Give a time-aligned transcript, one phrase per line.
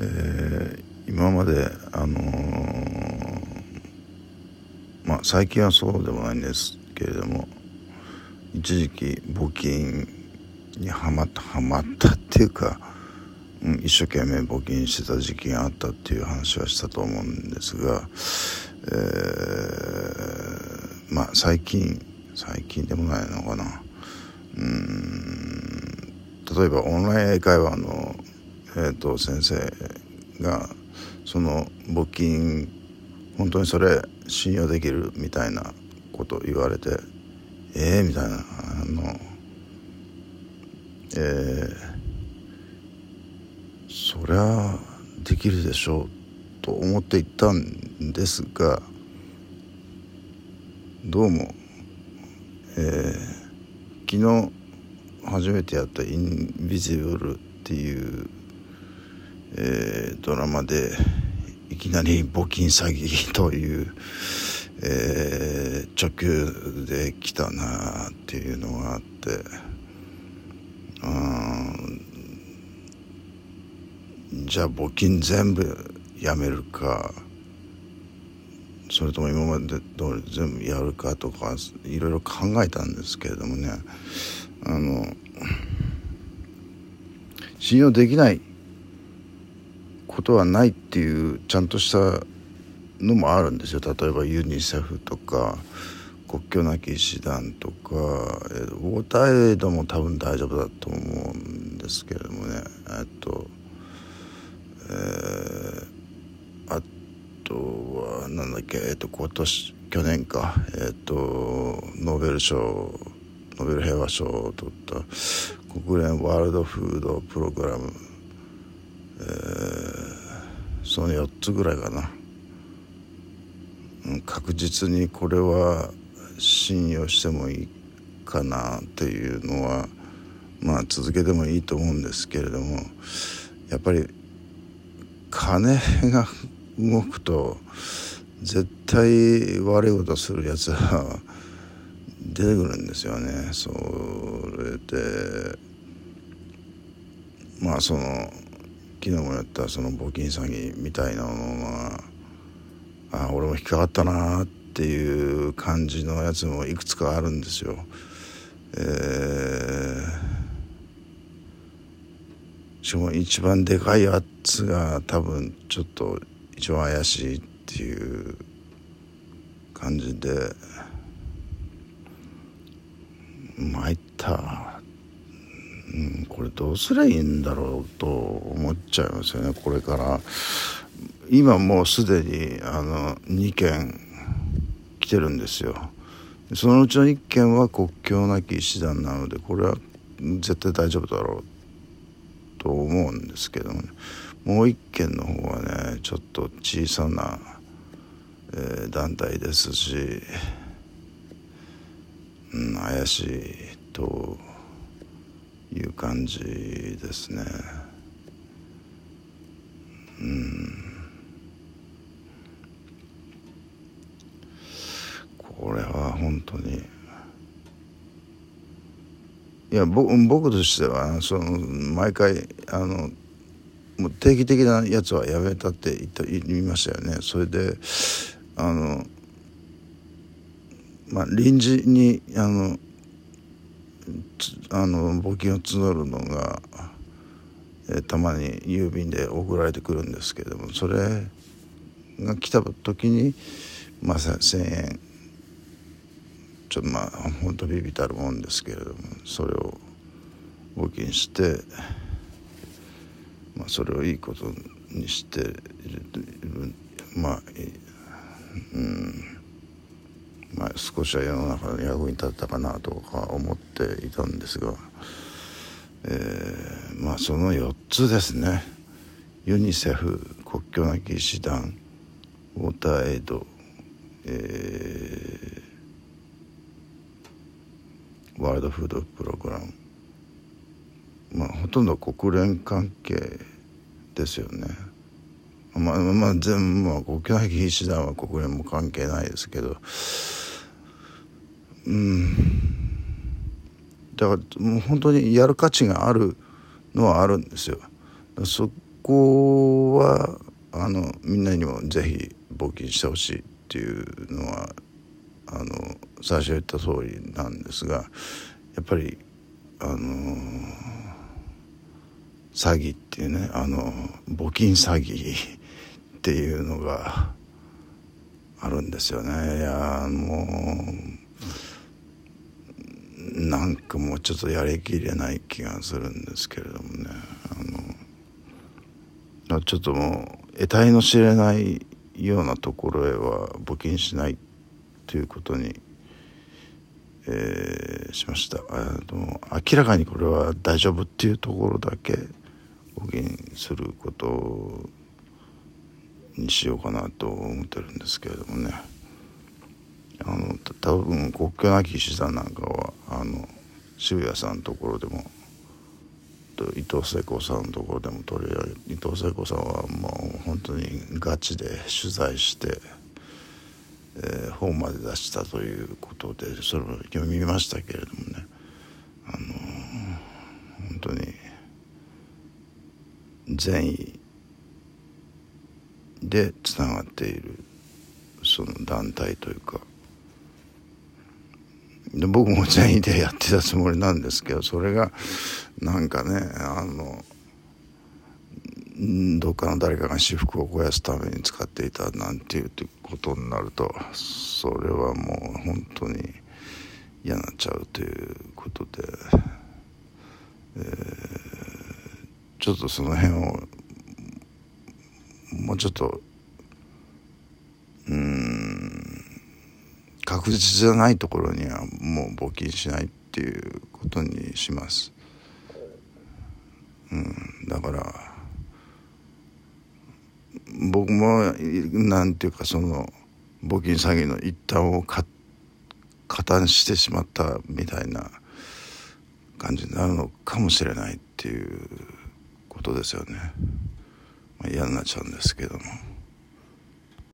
[0.00, 2.20] えー、今まであのー、
[5.04, 7.48] まあ最近はそうでもないんですけれども
[8.54, 10.06] 一時期募金
[10.78, 12.78] にはまったはまったっていうか、
[13.62, 18.02] うん、一生懸命募金してた時期があったっていう話はしたと思うんですが、
[18.86, 22.04] えー、まあ最近
[22.34, 23.82] 最近でもないのかな。
[24.56, 26.12] うん
[26.54, 28.14] 例えばオンライン英会話の、
[28.74, 29.56] えーと、先生
[30.42, 30.68] が
[31.24, 32.68] その募金
[33.36, 35.72] 本当にそれ信用できるみたいな
[36.12, 36.98] こと言われて
[37.74, 38.40] ええー、みたいなあ
[38.86, 39.02] の
[41.14, 44.78] えー、そりゃ
[45.22, 46.08] できるでしょう
[46.62, 48.80] と思って行ったんですが
[51.04, 51.54] どうも、
[52.78, 54.52] えー、昨日
[55.30, 58.28] 初めてやった「インビジブル」っていう、
[59.56, 60.90] えー、ドラマで
[61.70, 63.94] いきなり募金詐欺という、
[64.82, 69.72] えー、直球で来たなっていうのがあって
[74.52, 77.12] じゃあ募金全部やめるか
[78.90, 79.80] それとも今まで通
[80.16, 83.70] り全部やるかとかいろいろ考えたんですけれどもね
[84.66, 85.06] あの
[87.58, 88.40] 信用できない
[90.14, 92.24] ことはないっていうちゃんとした
[93.00, 93.80] のもあるんですよ。
[93.80, 95.58] 例えばユニセフとか
[96.28, 102.62] 国境なき医師団とか、えー、ウォーターエイドも多分大丈夫だと思うんですけれどもね。
[103.00, 103.46] えっと、
[104.88, 106.82] えー、あ
[107.44, 107.54] と
[108.22, 110.54] はなんだっけえっと今年去年か。
[110.78, 114.94] えっとノーベル賞ノーベル平和賞を取った
[115.72, 117.92] 国連ワールドフードプログラム、
[119.20, 119.61] えー、
[120.94, 122.10] その4つぐらいかな、
[124.26, 125.90] 確実にこれは
[126.36, 127.68] 信用してもいい
[128.26, 129.88] かなっていうのは
[130.60, 132.80] まあ続けてもいいと思うんですけれども
[133.70, 134.06] やっぱり
[135.30, 135.80] 金
[136.10, 136.26] が
[136.78, 137.56] 動くと
[138.42, 141.18] 絶対悪いことするやつは
[142.20, 143.48] 出てくるんですよね。
[143.52, 145.58] それで
[147.62, 148.30] まあその
[149.02, 152.00] 昨日もやったその募金詐欺みたいなのは
[153.10, 157.76] あ俺も引っかかったなっていう感じのやつもいくつかあるんですよ。
[158.74, 166.20] えー、しかも一番でかいやつが多分ちょっと
[166.56, 168.36] 一番怪しいっていう
[169.74, 170.54] 感じで。
[173.70, 174.71] 参った、
[175.92, 179.54] うん、これどうすりゃいいんだろうと思っちゃいますよね。
[179.54, 180.20] これから。
[181.30, 183.98] 今もうすでにあの2件
[185.00, 185.90] 来てるんですよ。
[186.54, 189.76] そのうちの1件は国境なき医師団なのでこれは
[190.18, 191.42] 絶対大丈夫だろ
[192.58, 193.88] うと思うんですけども、ね、
[194.44, 195.62] もう1件の方は
[195.94, 197.38] ねちょっと小さな、
[198.52, 200.20] えー、団体ですし
[202.54, 204.36] うん、怪しいと
[205.82, 207.42] いう感じですね。
[210.20, 210.74] うん、
[215.36, 216.82] これは本当に。
[219.72, 221.58] いや僕僕としてはその
[221.94, 223.08] 毎回あの
[223.98, 227.18] もう定期的なやつはやめたって言った言いましたよね。
[227.22, 227.76] それで
[228.56, 229.04] あの
[231.10, 232.78] まあ、臨時にあの
[234.70, 236.60] あの募金を募るのが、
[237.88, 241.26] えー、たまに郵便で送られてくるんですけれどもそれ
[242.20, 243.34] が来た時に、
[244.02, 245.00] まあ、1,000円
[246.68, 247.10] ちょっとまあ
[247.42, 249.78] 本当ビビたるもんですけれどもそれを
[250.76, 251.56] 募金して、
[253.54, 254.46] まあ、それをいいこと
[254.90, 256.02] にしている
[257.14, 257.42] まあ
[258.74, 259.41] うん、
[260.76, 264.74] 少しは世の中の役に立ったかなとか思っていたんですが、
[266.04, 268.62] えー、まあその4つですね
[269.44, 271.76] ユニセフ国境なき医師団
[272.56, 273.46] ウォーターエイド、
[274.26, 279.72] えー、ワールドフードプログラム
[281.32, 283.38] まあほとんど国連関係
[284.14, 284.66] ですよね。
[285.74, 289.76] まあまあ全部、まあ、国境なき医師団は国連も関係ないですけど
[291.86, 292.62] うん。
[294.16, 296.36] だからもう本当にやる価値がある
[296.94, 297.78] のはあるんですよ。
[298.44, 298.70] そ
[299.02, 300.38] こは
[300.72, 304.74] あのみんなにもぜひ募金してほしいっていうのは
[305.46, 305.74] あの
[306.22, 308.02] 最初言った通りなんですがや
[308.80, 309.18] っぱり
[309.80, 310.36] あの
[312.54, 313.92] 詐欺っていうねあの
[314.30, 315.34] 募金詐欺
[316.16, 317.34] っていうのが
[318.60, 319.58] あるんですよね。
[319.58, 320.46] いやも
[320.88, 321.21] う
[323.34, 327.10] なんかもうちょっとやりきれない気がするんですけれどもね。
[329.48, 331.86] あのちょっともう得体の知れない
[332.16, 334.36] ようなところへは募金しない
[335.06, 335.80] ということに、
[337.26, 338.58] えー、しました。
[338.70, 342.14] あの明らかにこれは大丈夫っていうところだけ
[342.96, 344.88] 募金すること
[346.36, 348.91] にしようかなと思ってるんですけれどもね。
[350.24, 353.48] あの多分国境なき医師団なんかはあの
[353.98, 355.24] 渋谷さんのところでも
[356.76, 360.84] 伊藤聖子さんのところでも取り上げ伊藤聖子さんはもう本当に
[361.14, 361.64] ガチで
[362.00, 362.78] 取材して、
[364.16, 368.46] えー、本まで出したということでそれを読みましたけれどもね。
[369.26, 369.38] あの
[370.88, 371.34] 本当に
[373.56, 374.20] 善意
[376.22, 377.58] でつながっている
[378.44, 379.80] その団体というか
[382.14, 385.10] で僕も善意でやってたつもりなんですけどそれが
[385.80, 387.24] なんかねあの
[389.38, 392.70] どっかの誰かが私服を肥やすために使っていたなんていう
[393.02, 396.34] ことになるとそれはもう本当に
[397.24, 398.90] 嫌になっちゃうということで、
[400.76, 400.84] えー、
[402.58, 403.60] ちょっとその辺を
[405.52, 406.20] もうちょっと
[408.08, 409.24] うん
[410.42, 415.12] 確実じゃないところにはもう募金しないっていうことにします。
[417.12, 418.12] うん、だから
[420.90, 421.52] 僕も
[421.92, 423.06] なんていうかその
[423.64, 425.24] 募金詐欺の一端を加
[426.42, 428.28] 担してしまったみたいな
[429.58, 431.88] 感じになるのかもしれないっていう
[432.68, 433.36] ことですよね。
[434.58, 436.11] まあ、嫌になっちゃうんですけども。